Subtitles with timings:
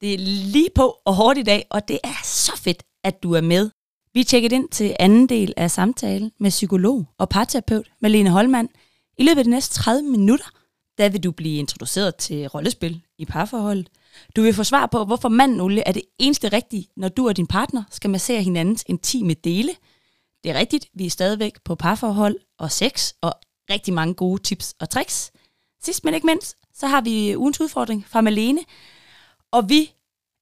[0.00, 3.32] Det er lige på og hårdt i dag, og det er så fedt, at du
[3.32, 3.70] er med.
[4.14, 8.68] Vi tjekker ind til anden del af samtalen med psykolog og parterapeut Malene Holmand.
[9.18, 10.46] I løbet af de næste 30 minutter,
[10.98, 13.90] der vil du blive introduceret til rollespil i parforholdet.
[14.36, 17.46] Du vil få svar på, hvorfor mandolie er det eneste rigtige, når du og din
[17.46, 19.72] partner skal massere hinandens intime dele.
[20.44, 23.32] Det er rigtigt, vi er stadigvæk på parforhold og sex, og
[23.70, 25.32] rigtig mange gode tips og tricks.
[25.82, 28.60] Sidst men ikke mindst, så har vi ugens udfordring fra Malene,
[29.52, 29.92] og vi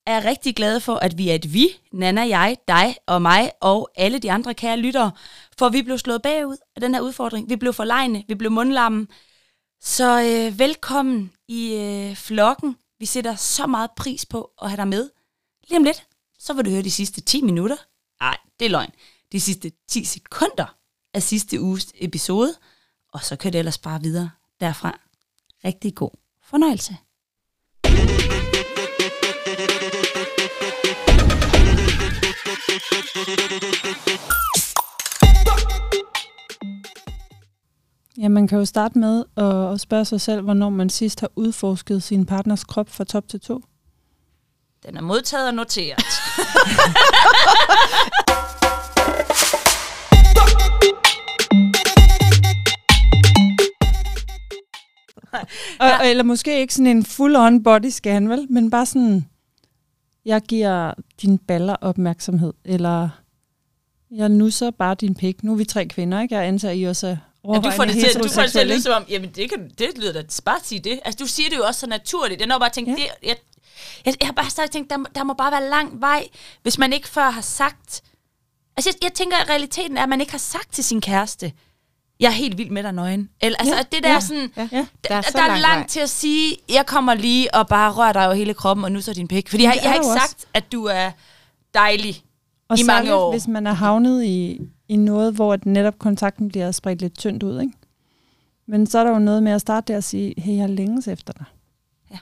[0.06, 3.90] er rigtig glade for, at vi er et vi, Nana, jeg, dig og mig og
[3.94, 5.12] alle de andre kære lyttere,
[5.58, 7.48] for vi blev slået bagud af den her udfordring.
[7.48, 9.06] Vi blev forlegne, vi blev mundlamme.
[9.80, 12.76] Så øh, velkommen i øh, flokken.
[12.98, 15.10] Vi sætter så meget pris på at have dig med.
[15.68, 16.06] Lige om lidt,
[16.38, 17.76] så vil du høre de sidste 10 minutter.
[18.20, 18.90] Nej, det er løgn.
[19.32, 20.76] De sidste 10 sekunder
[21.14, 22.54] af sidste uges episode.
[23.12, 25.00] Og så kan det ellers bare videre derfra.
[25.64, 26.10] Rigtig god
[26.42, 26.96] fornøjelse.
[38.18, 42.02] Ja, man kan jo starte med at spørge sig selv, hvornår man sidst har udforsket
[42.02, 43.60] sin partners krop fra top til to.
[44.86, 46.04] Den er modtaget og noteret.
[55.80, 58.46] Og, eller måske ikke sådan en full-on body scan, vel?
[58.50, 59.28] Men bare sådan,
[60.28, 63.08] jeg giver dine baller opmærksomhed, eller
[64.10, 65.42] jeg nusser bare din pik.
[65.44, 66.34] Nu er vi tre kvinder, ikke?
[66.34, 67.16] Jeg antager, I også er
[67.54, 69.50] Ja, du får det til, du får det til at lyde som om, jamen det,
[69.50, 71.00] kan, det lyder da bare sige det.
[71.04, 72.40] Altså du siger det jo også så naturligt.
[72.40, 72.94] Jeg har bare tænkt, Ja.
[72.94, 73.36] det, jeg,
[74.06, 76.28] jeg, jeg har bare stadig tænkt, der, må- der må bare være lang vej,
[76.62, 78.02] hvis man ikke før har sagt...
[78.76, 81.52] Altså jeg, jeg tænker, at realiteten er, at man ikke har sagt til sin kæreste,
[82.20, 83.30] jeg er helt vild med dig nøgen.
[83.40, 84.62] Eller, altså Ja, det der ja, er sådan, Ja.
[84.62, 84.68] der,
[85.08, 85.86] Der er der, er lang langt vej.
[85.86, 89.00] til at sige, jeg kommer lige og bare rører dig over hele kroppen, og nu
[89.00, 89.48] så din pik.
[89.48, 90.18] Fordi jeg, jeg har ikke også.
[90.28, 91.10] sagt, at du er
[91.74, 92.22] dejlig.
[92.68, 93.30] Og i mange år.
[93.30, 97.42] hvis man er havnet i, i noget, hvor at netop kontakten bliver spredt lidt tyndt
[97.42, 97.72] ud, ikke?
[98.66, 101.08] Men så er der jo noget med at starte der og sige, hey, jeg længes
[101.08, 101.44] efter dig.
[102.10, 102.18] Ja.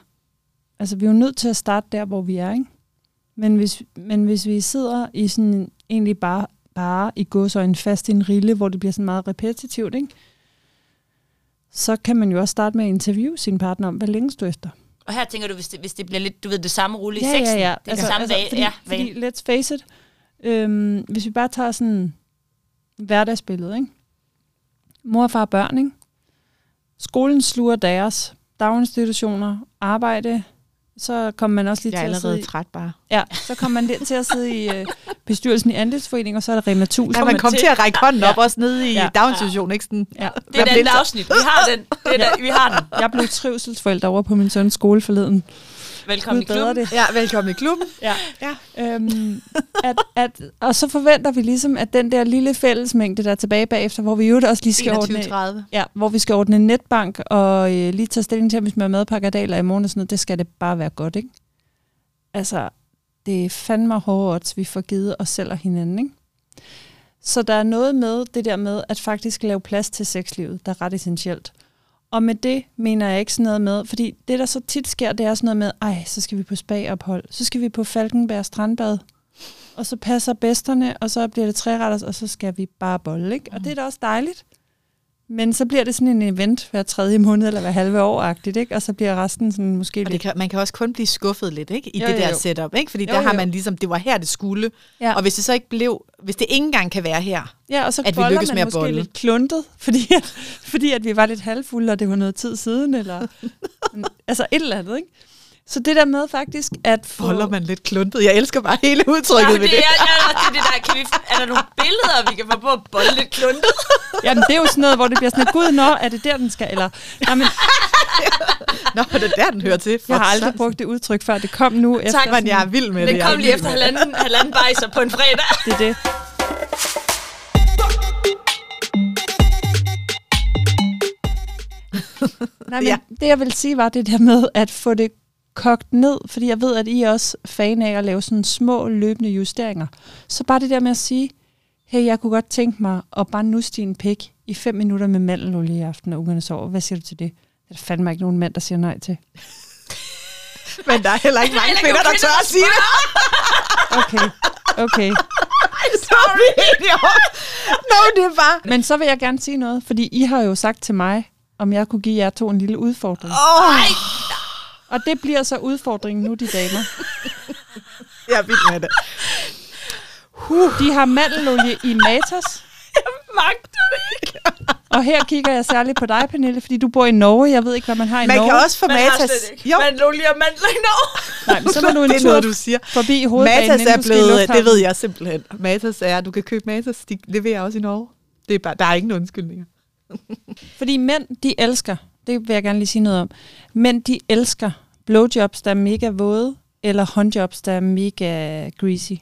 [0.81, 2.65] Altså, vi er jo nødt til at starte der, hvor vi er, ikke?
[3.37, 6.47] Men hvis, men hvis vi sidder i sådan egentlig bare,
[6.77, 10.09] bare i godsøjne fast i en rille, hvor det bliver sådan meget repetitivt, ikke?
[11.71, 14.45] Så kan man jo også starte med at interviewe sin partner om, hvad længes du
[14.45, 14.71] efter?
[15.07, 17.21] Og her tænker du, hvis det, hvis det bliver lidt, du ved, det samme rulle
[17.21, 17.57] i sexen.
[17.57, 19.85] Det er altså, det samme altså, fordi, ja, fordi, let's face it,
[20.45, 22.15] øhm, hvis vi bare tager sådan
[22.97, 23.87] hverdagsbilledet, ikke?
[25.03, 25.91] Mor og far og børn, ikke?
[26.99, 30.43] Skolen sluger deres, daginstitutioner, arbejde,
[30.99, 32.93] så kommer man også lige Jeg er til at sidde allerede i, træt bare.
[33.11, 34.87] ja, så kommer man lidt til at sidde i øh,
[35.27, 37.17] bestyrelsen i andelsforeningen, og så er der Rema 1000.
[37.17, 38.43] Ja, man man kom til- til at række hånden op Ja.
[38.43, 39.03] også nede i Ja.
[39.03, 39.09] ja.
[39.15, 40.07] daginstitutionen, ikke sådan?
[40.21, 40.29] Ja.
[40.53, 41.29] Det er et andet afsnit.
[41.29, 41.79] Vi har den.
[42.05, 43.01] Det er der, vi har den.
[43.01, 45.43] Jeg blev trivselsforælder over på min søns skole forleden.
[46.07, 46.85] Velkommen i Gud bedre klubben.
[46.85, 46.93] det.
[46.93, 47.87] Ja, velkommen i klubben.
[48.03, 48.15] Ja.
[48.43, 48.55] Ja.
[48.95, 49.43] Øhm,
[49.85, 53.67] at, at, og så forventer vi ligesom, at den der lille fællesmængde, der er tilbage
[53.67, 55.19] bagefter, hvor vi jo også lige skal ordne,
[55.59, 55.63] 21.30.
[55.73, 58.71] ja, hvor vi skal ordne en netbank og øh, lige tage stilling til, om vi
[58.71, 60.79] skal have madpakker i dag eller i morgen og sådan noget, det skal det bare
[60.79, 61.29] være godt, ikke?
[62.35, 62.69] Altså,
[63.27, 66.11] det er fandme hårde odds, vi får givet os selv og hinanden, ikke?
[67.23, 70.73] Så der er noget med det der med at faktisk lave plads til sexlivet, der
[70.73, 71.53] er ret essentielt.
[72.17, 75.13] Og med det mener jeg ikke sådan noget med, fordi det, der så tit sker,
[75.13, 77.85] det er sådan noget med, ej, så skal vi på spagophold, så skal vi på
[77.85, 78.99] Falkenberg Strandbad,
[79.77, 83.35] og så passer bedsterne, og så bliver det træretters, og så skal vi bare bolle,
[83.35, 83.51] ikke?
[83.53, 84.45] Og det er da også dejligt.
[85.29, 88.75] Men så bliver det sådan en event hver tredje måned, eller hver halve år-agtigt, ikke?
[88.75, 90.23] Og så bliver resten sådan måske Og det lidt...
[90.23, 91.97] kan, man kan også kun blive skuffet lidt ikke?
[91.97, 92.39] i Jo, det jo, der jo.
[92.39, 92.91] setup, ikke?
[92.91, 93.37] fordi Jo, der har jo.
[93.37, 94.71] man ligesom, det var her, det skulle.
[95.01, 95.13] Ja.
[95.15, 97.95] Og hvis det så ikke blev, hvis det ikke engang kan være her, Ja, og
[97.95, 98.95] så at vi lykkes man med at måske bolle.
[98.97, 100.09] lidt kluntet, fordi
[100.63, 103.27] fordi at vi var lidt halvfulde, og det var noget tid siden, eller
[104.29, 105.09] altså et eller andet, ikke?
[105.69, 107.23] Så det der med faktisk at få...
[107.23, 108.25] folder man lidt kluntet.
[108.25, 109.79] Jeg elsker bare hele udtrykket Ja, ved det, det.
[109.79, 110.79] er, ja, det, er det der.
[110.93, 113.65] Kan vi, er der nogle billeder, vi kan få på at bolle lidt kluntet?
[114.25, 116.25] Jamen, det er jo sådan noget, hvor det bliver sådan, et, gud, nå, er det
[116.25, 116.69] der, den skal?
[116.71, 116.89] Eller,
[117.27, 117.47] nej, men
[118.95, 120.01] Nå, det er der, den hører til.
[120.09, 121.39] jeg har aldrig brugt det udtryk før.
[121.39, 122.13] Det kom nu efter.
[122.13, 123.17] Tak, men jeg er vild med det.
[123.17, 123.83] Jeg kom lige efter det.
[123.83, 125.47] halvanden, halvanden bajser på en fredag.
[125.65, 125.97] Det er det.
[132.71, 132.97] Nej, men Ja.
[133.21, 135.09] det jeg vil sige var det der med at få det
[135.57, 138.89] kogt ned, fordi jeg ved, at I er også fan af at lave sådan små
[138.89, 139.87] løbende justeringer.
[140.29, 141.31] Så bare det der med at sige,
[141.87, 145.21] hey, jeg kunne godt tænke mig at bare nusse din pik i fem minutter med
[145.21, 146.69] mandelolie i aften, og ungerne sover.
[146.69, 147.33] Hvad siger du til det?
[147.69, 149.17] Det er fandme ikke nogen mand, der siger nej til.
[150.89, 152.83] Men der er heller ikke mange kvinder, der tør at sige det.
[153.99, 154.31] Okay,
[154.77, 155.11] okay.
[156.05, 156.17] Så.
[157.91, 158.61] Nå, det er bare...
[158.65, 161.73] Men så vil jeg gerne sige noget, fordi I har jo sagt til mig, om
[161.73, 163.33] jeg kunne give jer to en lille udfordring.
[163.33, 164.26] Åh,
[164.89, 166.81] Og det bliver så udfordringen nu, de damer.
[168.29, 168.89] Jeg er vild med det.
[170.79, 172.65] De har mandelolie i Matas.
[173.35, 174.39] Magter det ikke.
[174.91, 177.51] Og her kigger jeg særligt på dig, Pernille, fordi du bor i Norge.
[177.51, 178.51] Jeg ved ikke, hvad man har i Man Norge.
[178.51, 179.31] kan også få Man har Matas.
[179.31, 179.69] slet ikke.
[179.69, 181.21] Jo, Man olie og mandler i Norge.
[181.49, 182.79] Nej, men så må du en det er tur noget, du siger.
[182.85, 184.65] forbi hovedbanen, Matas er blevet, det lufthavnen.
[184.65, 185.45] ved jeg simpelthen.
[185.59, 188.09] Matas er, du kan købe Matas, de leverer også i Norge.
[188.49, 189.65] Det er bare, der er ingen undskyldninger.
[190.79, 193.31] Fordi mænd, de elsker, det vil jeg gerne lige sige noget om,
[193.75, 194.71] mænd, de elsker
[195.07, 199.13] blowjobs, der er mega våde, eller håndjobs, der er mega greasy.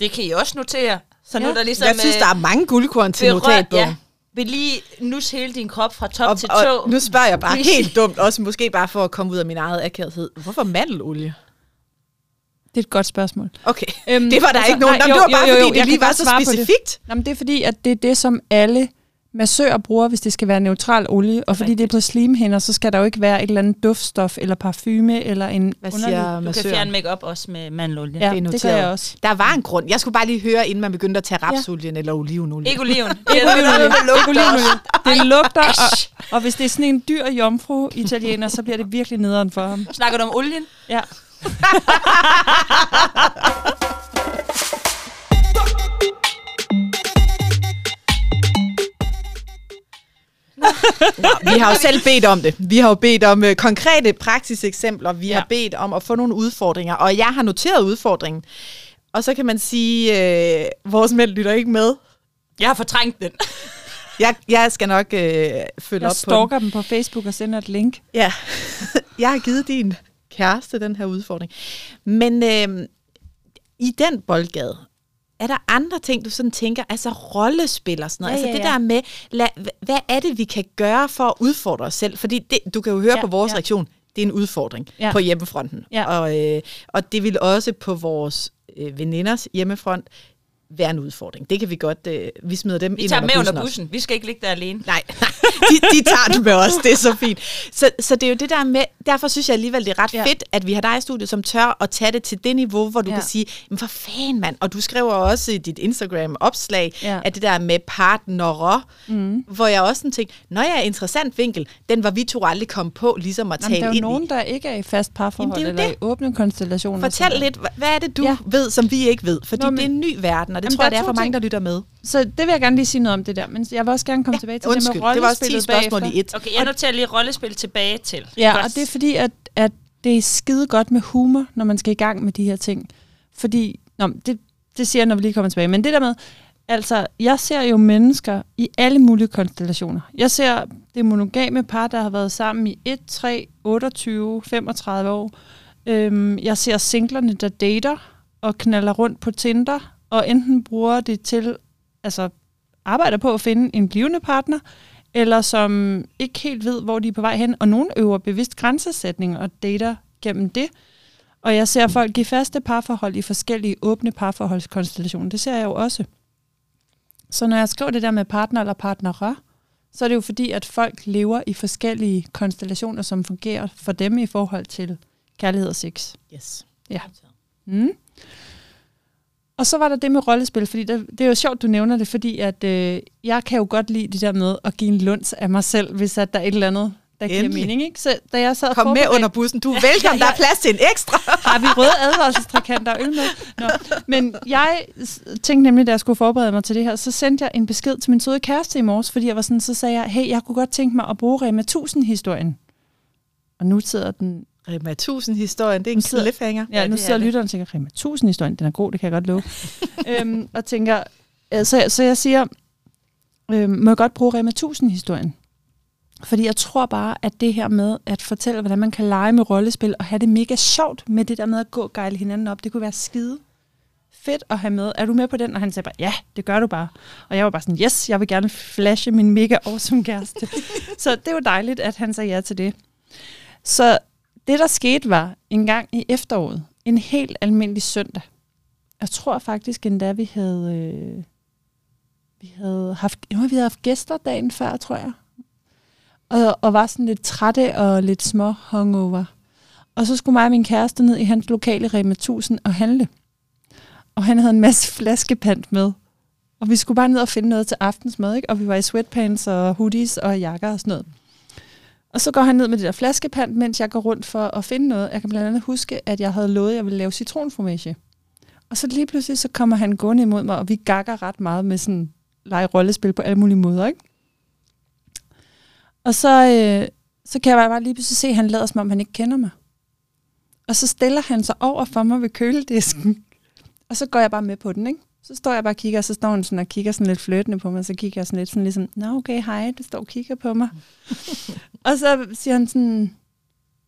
[0.00, 0.98] Det kan I også notere.
[1.24, 1.50] Så nu Ja.
[1.50, 1.86] er der ligesom...
[1.86, 3.86] Jeg synes, øh, der er mange guldkorn til notatbogen.
[3.86, 3.94] Ja,
[4.34, 6.90] vil lige nus hele din krop fra top Og, til og tå.
[6.90, 9.56] nu spørger jeg bare helt dumt, også måske bare for at komme ud af min
[9.56, 10.30] eget akavethed.
[10.42, 11.34] Hvorfor mandelolie?
[12.68, 13.50] Det er et godt spørgsmål.
[13.64, 14.98] Okay, Øhm, det var der altså, ikke nogen.
[14.98, 16.24] nej, Jamen, det jo, var bare jo, jo, fordi, jeg det kan lige var så
[16.24, 16.46] på det.
[16.48, 17.00] specifikt.
[17.08, 18.88] Jamen, det er fordi, at det er det, som alle
[19.36, 21.48] massører bruger, hvis det skal være neutral olie.
[21.48, 23.82] Og fordi det er på slimhinder, så skal der jo ikke være et eller andet
[23.82, 26.16] duftstof, eller parfume, eller en Hvad underlig...
[26.16, 28.18] siger Du kan fjerne make også med mandelolie.
[28.20, 29.16] Ja, det er det, det gør jeg også.
[29.22, 29.86] Der var en grund.
[29.88, 32.70] Jeg skulle bare lige høre, inden man begyndte at tage rapsolien eller olivenolie.
[32.70, 32.96] Ikke oliven.
[33.34, 33.86] Ikke olivenolie.
[33.86, 34.64] Ikke olivenolie.
[35.04, 35.98] Det lugter, og,
[36.30, 39.66] og hvis det er sådan en dyr jomfru italiener, så bliver det virkelig nederen for
[39.66, 39.86] ham.
[39.92, 40.62] Snakker du om olien?
[40.88, 41.00] Ja.
[51.42, 52.54] Vi har jo selv bedt om det.
[52.58, 55.12] Vi har jo bedt om uh, konkrete praksiseksempler.
[55.12, 55.34] Vi ja.
[55.34, 58.44] Har bedt om at få nogle udfordringer, og jeg har noteret udfordringen.
[59.12, 60.12] Og så kan man sige,
[60.84, 61.94] uh, vores mænd lytter ikke med.
[62.60, 63.30] Jeg har fortrængt den.
[64.20, 66.14] Jeg, jeg skal nok uh, følge Jeg op på den.
[66.14, 67.98] stalker dem på Facebook og sender et link.
[68.14, 68.32] Ja,
[69.18, 69.94] jeg har givet din
[70.36, 71.52] kæreste den her udfordring.
[72.04, 72.86] Men øh,
[73.78, 74.76] i den boldgade,
[75.40, 78.32] er der andre ting, du sådan tænker, altså rollespil og sådan noget?
[78.32, 78.72] Ja, altså ja, det ja.
[78.72, 79.00] der med,
[79.30, 79.46] lad,
[79.80, 82.18] hvad er det, vi kan gøre for at udfordre os selv?
[82.18, 83.54] Fordi det, du kan jo høre Ja, på vores ja.
[83.54, 85.12] reaktion, det er en udfordring Ja.
[85.12, 85.84] på hjemmefronten.
[85.92, 86.18] Ja.
[86.20, 90.06] Og, øh, og det vil også på vores øh, veninders hjemmefront
[90.70, 91.50] være en udfordring.
[91.50, 93.62] Det kan vi godt, øh, vi smider dem Vi ind tager under med under også.
[93.62, 93.88] bussen.
[93.92, 94.82] Vi skal ikke ligge der alene.
[94.86, 95.02] Nej,
[95.70, 97.38] de, de tager det med os, det er så fint.
[97.72, 100.14] Så, så det er jo det der med, derfor synes jeg alligevel, det er ret
[100.14, 100.18] Ja.
[100.18, 100.24] ja.
[100.30, 102.88] fedt, at vi har dig i studiet, som tør at tage det til det niveau,
[102.90, 103.14] hvor du Ja.
[103.14, 103.20] ja.
[103.20, 107.14] kan sige, men for fanden mand, og du skriver også i dit Instagram-opslag, Ja.
[107.14, 107.20] ja.
[107.24, 109.44] at det der med partnere, mm.
[109.48, 112.68] hvor jeg også sådan tænkte, når jeg er interessant vinkel, den var vi to aldrig
[112.68, 114.26] kom på, ligesom at tale der er jo ind nogen, i.
[114.26, 117.00] der ikke er i fast parforhold, Jamen, det er eller i åbne konstellationer.
[117.00, 118.28] Fortæl lidt, hva- hvad er det, du Ja.
[118.30, 118.36] ja.
[118.46, 119.40] ved, som vi ikke ved?
[119.44, 120.96] Fordi Nå, Nå, men- det er en ny verden, og det Jamen, tror jeg, der
[120.96, 121.32] det er for mange, ting.
[121.34, 121.82] der lytter med.
[122.04, 124.06] Så det vil jeg gerne lige sige noget om det der, men jeg vil også
[124.06, 126.16] gerne komme tilbage til Undskyld, det med det var også 10 rollespillet spørgsmål bagefter.
[126.16, 126.34] i et.
[126.34, 128.26] Okay, jeg noterer lige rollespil tilbage til.
[128.36, 128.64] Ja, Godt.
[128.64, 129.72] og det er fordi, at, at
[130.04, 132.88] det er skide godt med humor, når man skal i gang med de her ting.
[133.38, 134.38] Fordi, nå, det,
[134.76, 136.14] det siger jeg, når vi lige kommer tilbage, men det der med,
[136.68, 140.00] altså, jeg ser jo mennesker i alle mulige konstellationer.
[140.14, 140.64] Jeg ser
[140.94, 145.30] det monogame par, der har været sammen i 1, 3, 28, 35 år.
[145.86, 147.96] Øhm, jeg ser singlerne, der dater
[148.40, 151.56] og knaller rundt på Tinder, og enten bruger det til,
[152.02, 152.28] altså
[152.84, 154.58] arbejder på at finde en blivende partner,
[155.14, 158.56] eller som ikke helt ved, hvor de er på vej hen, og nogen øver bevidst
[158.56, 160.66] grænsesætning og dater gennem det.
[161.42, 165.28] Og jeg ser folk i faste parforhold i forskellige åbne parforholdskonstellationer.
[165.28, 166.04] Det ser jeg jo også.
[167.30, 169.36] Så når jeg skriver det der med partner eller partnere,
[169.92, 174.18] så er det jo fordi, at folk lever i forskellige konstellationer, som fungerer for dem
[174.18, 174.98] i forhold til
[175.38, 176.14] kærlighed og sex.
[176.34, 176.66] Yes.
[176.90, 177.00] Ja.
[177.64, 177.90] Mm.
[179.58, 181.96] Og så var der det med rollespil, fordi det, det er jo sjovt, du nævner
[181.96, 184.98] det, fordi at øh, jeg kan jo godt lide det der med at give en
[184.98, 187.62] lunds af mig selv, hvis at der er et eller andet, der giver Endelig.
[187.62, 187.82] mening.
[187.82, 188.00] Ikke?
[188.00, 189.60] Så da jeg sad Kom med under bussen.
[189.60, 191.18] Du er velkommen, der er plads til en ekstra.
[191.50, 193.24] har vi røde advarselstrikanter og øl med?
[193.58, 193.66] Nå.
[194.06, 194.86] Men jeg
[195.42, 197.96] tænkte nemlig, da jeg skulle forberede mig til det her, så sendte jeg en besked
[197.96, 200.42] til min søde kæreste i morges, fordi jeg var sådan, så sagde jeg, hey, jeg
[200.42, 202.58] kunne godt tænke mig at bruge Rema 1000-historien.
[203.60, 204.44] Og nu sidder den...
[204.68, 206.66] Rema 1000-historien, det er en Nu sidder- cliffhanger.
[206.72, 209.12] Ja, nu det er sidder lytteren og tænker, Rema 1000-historien, den er god, det kan
[209.12, 209.42] jeg godt love.
[210.20, 211.02] øhm, og tænker,
[211.54, 212.44] øh, så, så jeg siger,
[213.52, 215.34] øhm, må jeg godt bruge Rema 1000-historien?
[216.24, 219.50] Fordi jeg tror bare, at det her med at fortælle, hvordan man kan lege med
[219.50, 222.46] rollespil, og have det mega sjovt med det der med at gå og gejle hinanden
[222.48, 223.38] op, det kunne være skide
[224.12, 224.92] fedt at have med.
[224.98, 225.54] Er du med på den?
[225.54, 226.88] Og han sagde bare, ja, det gør du bare.
[227.28, 230.48] Og jeg var bare sådan, yes, jeg vil gerne flashe min mega awesome kæreste.
[230.98, 232.74] så det var dejligt, at han sagde ja til det.
[233.64, 233.98] Så
[234.46, 238.22] det, der skete, var en gang i efteråret, en helt almindelig søndag.
[239.00, 241.24] Jeg tror faktisk endda, vi havde, øh,
[242.40, 245.12] vi havde haft, jo, vi havde haft gæster dagen før, tror jeg.
[246.28, 249.24] Og, og var sådan lidt trætte og lidt små hungover.
[249.94, 253.08] Og så skulle mig og min kæreste ned i hans lokale Rema 1000 og handle.
[254.14, 255.92] Og han havde en masse flaskepant med.
[256.60, 258.50] Og vi skulle bare ned og finde noget til aftensmad, ikke?
[258.50, 261.06] Og vi var i sweatpants og hoodies og jakker og sådan noget.
[262.16, 264.64] Og så går han ned med det der flaskepant, mens jeg går rundt for at
[264.64, 265.10] finde noget.
[265.12, 267.96] Jeg kan blandt andet huske, at jeg havde lovet, at jeg ville lave citronformage.
[268.70, 271.64] Og så lige pludselig, så kommer han gående imod mig, og vi gakker ret meget
[271.64, 272.12] med sådan
[272.44, 274.00] lege rollespil på alle mulige måder, ikke?
[276.04, 276.88] Og så, øh,
[277.24, 279.36] så kan jeg bare lige pludselig se, at han lader som om, han ikke kender
[279.36, 279.50] mig.
[280.68, 283.24] Og så stiller han sig over for mig ved køledisken.
[283.88, 285.00] Og så går jeg bare med på den, ikke?
[285.22, 287.20] Så står jeg bare og kigger, og så står han sådan og kigger sådan lidt
[287.20, 289.82] fløtende på mig, og så kigger jeg sådan lidt sådan ligesom, nå okay, hej, du
[289.82, 290.68] står og kigger på mig
[291.86, 293.14] og så siger han sådan,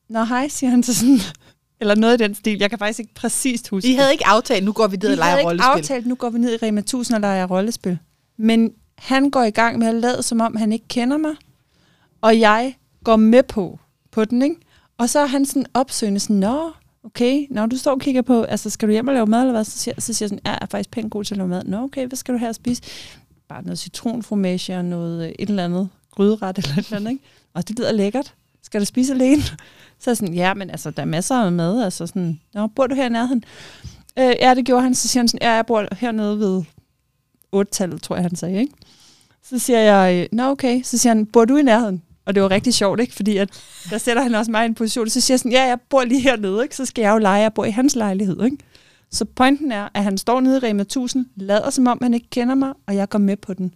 [0.08, 1.18] nå hej, siger han så sådan,
[1.80, 2.58] eller noget i den stil.
[2.58, 5.16] Jeg kan faktisk ikke præcist huske I havde ikke aftalt, nu går vi ned og
[5.16, 5.78] Vi havde leger ikke rollespil.
[5.78, 7.98] aftalt, nu går vi ned i Rema 1000 og leger rollespil.
[8.36, 11.34] Men han går i gang med at lade, som om han ikke kender mig,
[12.20, 13.78] og jeg går med på,
[14.10, 14.56] på den, ikke?
[14.98, 16.70] Og så er han sådan opsøgende sådan, nå,
[17.04, 19.52] okay, når du står og kigger på, altså skal du hjem og lave mad eller
[19.52, 19.64] hvad?
[19.64, 21.48] Så siger, så siger jeg sådan, ja, jeg er faktisk pænt god til at lave
[21.48, 21.64] mad.
[21.64, 22.82] Nå, okay, hvad skal du have at spise?
[23.48, 27.24] Bare noget citronformage og noget øh, et eller andet gryderet eller et eller andet, ikke?
[27.54, 28.34] Og det lyder lækkert.
[28.62, 29.42] Skal du spise alene?
[29.98, 31.82] Så er jeg sådan, ja, men altså, der er masser af mad.
[31.82, 33.44] Altså sådan, nå, bor du her i nærheden?
[34.18, 34.94] Øh, ja, det gjorde han.
[34.94, 36.62] Så siger han sådan, ja, jeg bor hernede ved
[37.56, 38.72] 8-tallet, tror jeg, han sagde, ikke?
[39.42, 40.82] Så siger jeg, nå okay.
[40.82, 42.02] Så siger han, bor du i nærheden?
[42.26, 43.14] Og det var rigtig sjovt, ikke?
[43.14, 43.50] Fordi at,
[43.90, 45.08] der sætter han også mig i en position.
[45.08, 46.76] Så siger jeg sådan, ja, jeg bor lige hernede, ikke?
[46.76, 48.56] Så skal jeg jo lege, jeg bor i hans lejlighed, ikke?
[49.10, 52.30] Så pointen er, at han står nede i Rema 1000, lader som om han ikke
[52.30, 53.74] kender mig, og jeg går med på den.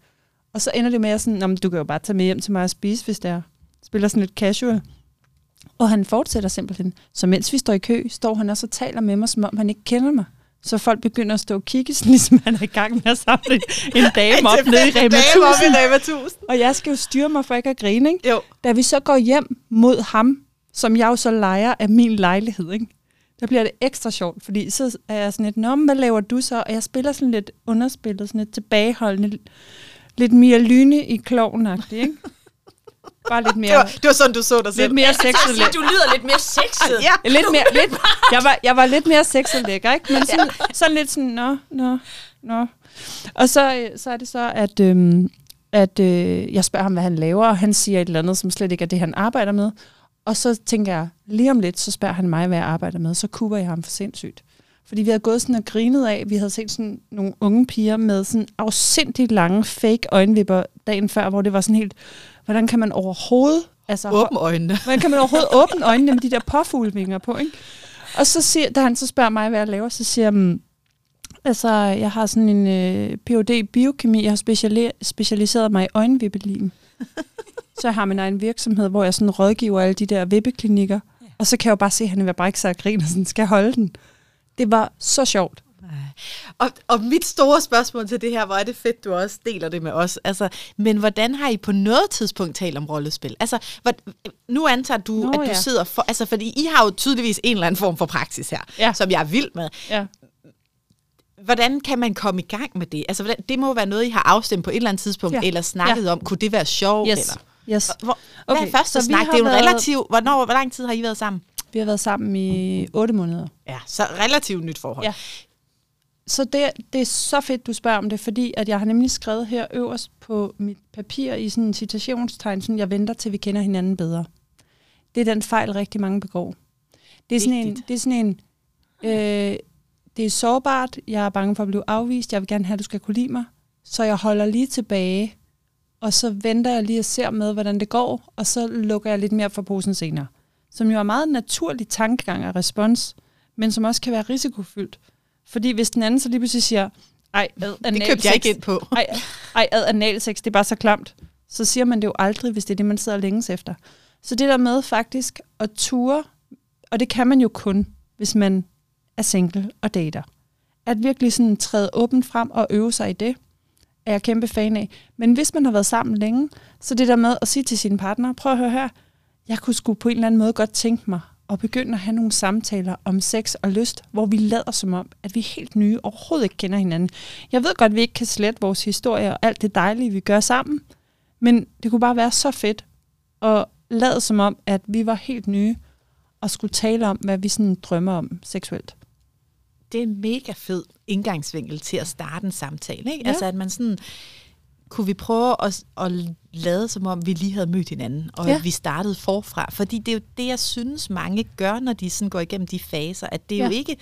[0.54, 2.24] Og så ender det med, at sådan, "Nå, men du kan jo bare tage med
[2.24, 3.42] hjem til mig og spise, hvis det er.
[3.86, 4.80] Spiller sådan lidt casual.
[5.78, 6.94] Og han fortsætter simpelthen.
[7.14, 9.56] Så mens vi står i kø, står han også og taler med mig, som om
[9.56, 10.24] han ikke kender mig.
[10.64, 13.18] Så folk begynder at stå og kigge, sådan ligesom han er i gang med at
[13.18, 13.54] samle
[13.96, 15.14] en, dame op nede i Rema 1000.
[15.34, 16.42] Dame op i Rema 1000.
[16.48, 18.28] Og jeg skal jo styre mig for ikke at grine, ikke?
[18.28, 18.40] Jo.
[18.64, 20.36] Da vi så går hjem mod ham,
[20.72, 22.86] som jeg jo så leger af min lejlighed, ikke?
[23.40, 26.40] der bliver det ekstra sjovt, fordi så er jeg sådan lidt, Nå, hvad laver du
[26.40, 26.62] så?
[26.66, 29.38] Og jeg spiller sådan lidt underspillet, sådan lidt tilbageholdende,
[30.18, 32.12] lidt mere lyne i klovn ikke?
[33.28, 34.82] Bare lidt Det mere, var, det var sådan, du så dig selv.
[34.82, 35.48] lidt mere sexet.
[35.48, 37.02] Altså, du lyder lidt mere sexet.
[37.02, 37.30] Ja.
[37.30, 38.00] Lidt mere, lidt,
[38.32, 40.12] jeg, var, jeg var lidt mere sexet lækker, ikke?
[40.12, 41.98] Men sådan, sådan lidt sådan, nå, nå,
[42.42, 42.66] nå.
[43.34, 45.30] Og så, øh, så er det så, at, øhm,
[45.72, 48.50] at øh, jeg spørger ham, hvad han laver, og han siger et eller andet, som
[48.50, 49.70] slet ikke er det, han arbejder med.
[50.24, 53.14] Og så tænker jeg, lige om lidt, så spørger han mig, hvad jeg arbejder med.
[53.14, 54.42] Så kuber jeg ham for sindssygt.
[54.86, 57.96] Fordi vi havde gået sådan og grinet af, vi havde set sådan nogle unge piger
[57.96, 61.94] med sådan afsindigt lange fake øjenvipper dagen før, hvor det var sådan helt,
[62.44, 63.62] hvordan kan man overhovedet...
[63.88, 64.78] Altså, Åbn øjnene.
[64.84, 67.52] Hvordan kan man overhovedet åbne øjnene med de der påfuglevinger på, ikke?
[68.18, 70.60] Og så siger, da han så spørger mig, hvad jeg laver, så siger jeg, "Mm,
[71.44, 73.50] altså, jeg har sådan en øh, Ph.D.
[73.50, 76.70] i biokemi, jeg har speciali- specialiseret mig i øjenvippelim.
[77.80, 81.00] så jeg har min egen virksomhed, hvor jeg sådan rådgiver alle de der vippeklinikker,
[81.38, 83.02] og så kan jeg jo bare se, at han ved at brække sig og grine,
[83.02, 83.90] og sådan, skal jeg holde den?
[84.58, 85.62] Det var så sjovt.
[86.58, 89.68] Og, og mit store spørgsmål til det her, hvor er det fedt, du også deler
[89.68, 90.16] det med os.
[90.24, 93.36] Altså, men hvordan har I på noget tidspunkt talt om rollespil?
[93.40, 93.92] Altså, hvor,
[94.48, 95.54] nu antager du, Nå, at du ja.
[95.54, 96.04] sidder for...
[96.08, 98.92] Altså, fordi I har jo tydeligvis en eller anden form for praksis her, Ja.
[98.92, 99.68] som jeg er vild med.
[99.90, 100.06] Ja.
[101.44, 103.04] Hvordan kan man komme i gang med det?
[103.08, 105.40] Altså, hvordan, det må være noget, I har afstemt på et eller andet tidspunkt, Ja.
[105.46, 106.20] eller snakket om.
[106.20, 107.08] Kunne det være sjovt?
[107.12, 107.18] Yes.
[107.18, 107.42] Eller?
[107.76, 107.90] yes.
[108.02, 109.26] Hvor, okay, hvad er første så snak?
[109.26, 110.06] Det er jo en været- relativ...
[110.08, 111.42] Hvornår, hvor lang tid har I været sammen?
[111.72, 113.46] Vi har været sammen i otte måneder.
[113.66, 115.06] Ja, så relativt nyt forhold.
[115.06, 115.14] Ja.
[116.26, 119.10] Så det, det er så fedt, du spørger om det, fordi at jeg har nemlig
[119.10, 123.36] skrevet her øverst på mit papir i sådan en citationstegn, sådan jeg venter til vi
[123.36, 124.24] kender hinanden bedre.
[125.14, 126.54] Det er den fejl, rigtig mange begår.
[127.30, 127.88] Det er sådan en, Vigtigt.
[127.88, 128.40] det er sådan en
[129.02, 129.56] øh,
[130.16, 132.78] det er sårbart, jeg er bange for at blive afvist, jeg vil gerne have, at
[132.78, 133.44] du skal kunne lide mig,
[133.84, 135.34] så jeg holder lige tilbage,
[136.00, 139.18] og så venter jeg lige og ser med, hvordan det går, og så lukker jeg
[139.18, 140.26] lidt mere for posen senere.
[140.74, 143.16] Som jo er meget naturlig tankegang og respons,
[143.56, 145.00] men som også kan være risikofyldt.
[145.46, 146.88] Fordi hvis den anden så lige pludselig siger,
[147.34, 148.86] ej, ad, Det købte jeg ikke ind på.
[148.92, 149.06] ej,
[149.54, 151.14] ej ad, analsex, det er bare så klamt,
[151.48, 153.74] så siger man det jo aldrig, hvis det er det, man sidder længes efter.
[154.22, 156.24] Så det der med faktisk at ture,
[156.90, 157.86] og det kan man jo kun,
[158.16, 158.64] hvis man
[159.16, 160.22] er single og dater.
[160.86, 163.36] At virkelig sådan træde åbent frem og øve sig i det,
[164.06, 164.88] er jeg kæmpe fan af.
[165.16, 166.48] Men hvis man har været sammen længe,
[166.80, 168.88] så det der med at sige til sin partner, prøv at høre her,
[169.48, 171.20] jeg kunne sgu på en eller anden måde godt tænke mig
[171.50, 175.10] at begynde at have nogle samtaler om sex og lyst, hvor vi lader som om,
[175.22, 177.08] at vi er helt nye, overhovedet ikke kender hinanden.
[177.52, 180.20] Jeg ved godt, at vi ikke kan slette vores historie og alt det dejlige, vi
[180.20, 180.80] gør sammen,
[181.40, 182.84] men det kunne bare være så fedt
[183.42, 185.76] at lade som om, at vi var helt nye
[186.40, 188.96] og skulle tale om, hvad vi sådan drømmer om seksuelt.
[189.92, 193.12] det er en mega fed indgangsvinkel til at starte en samtale.
[193.12, 193.24] Ikke?
[193.24, 193.28] Ja.
[193.28, 193.98] Altså at man sådan,
[194.88, 196.12] kunne vi prøve at, at
[196.52, 198.58] lade som om, vi lige havde mødt hinanden, og Ja.
[198.58, 199.66] vi startede forfra.
[199.70, 202.78] Fordi det er jo det, jeg synes, mange gør, når de sådan går igennem de
[202.78, 203.64] faser, at det er Ja.
[203.64, 203.96] jo ikke,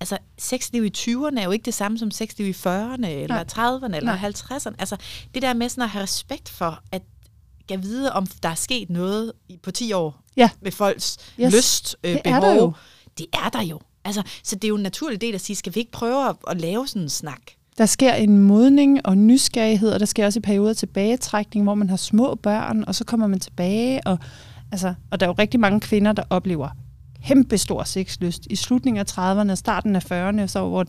[0.00, 3.44] altså sexliv i 20'erne er jo ikke det samme som sexliv i 40'erne, eller Nej.
[3.44, 4.30] 30'erne, eller Nej.
[4.30, 4.74] 50'erne.
[4.78, 4.96] Altså
[5.34, 7.02] det der med sådan at have respekt for, at
[7.68, 9.32] kan vide, om der er sket noget
[9.62, 10.50] på 10 år Ja.
[10.60, 11.54] med folks Yes.
[11.54, 12.42] lyst, øh, Det er behov.
[12.54, 12.72] der jo.
[13.18, 13.80] Det er der jo.
[14.04, 16.36] Altså, så det er jo en naturlig del at sige, skal vi ikke prøve at,
[16.48, 17.40] at lave sådan en snak?
[17.78, 21.90] Der sker en modning og nysgerrighed, og der sker også i perioder tilbagetrækning, hvor man
[21.90, 24.06] har små børn, og så kommer man tilbage.
[24.06, 24.18] Og,
[24.72, 26.68] altså, og der er jo rigtig mange kvinder, der oplever
[27.26, 30.84] kæmpe stor sexlyst i slutningen af 30'erne og starten af 40'erne, så hvor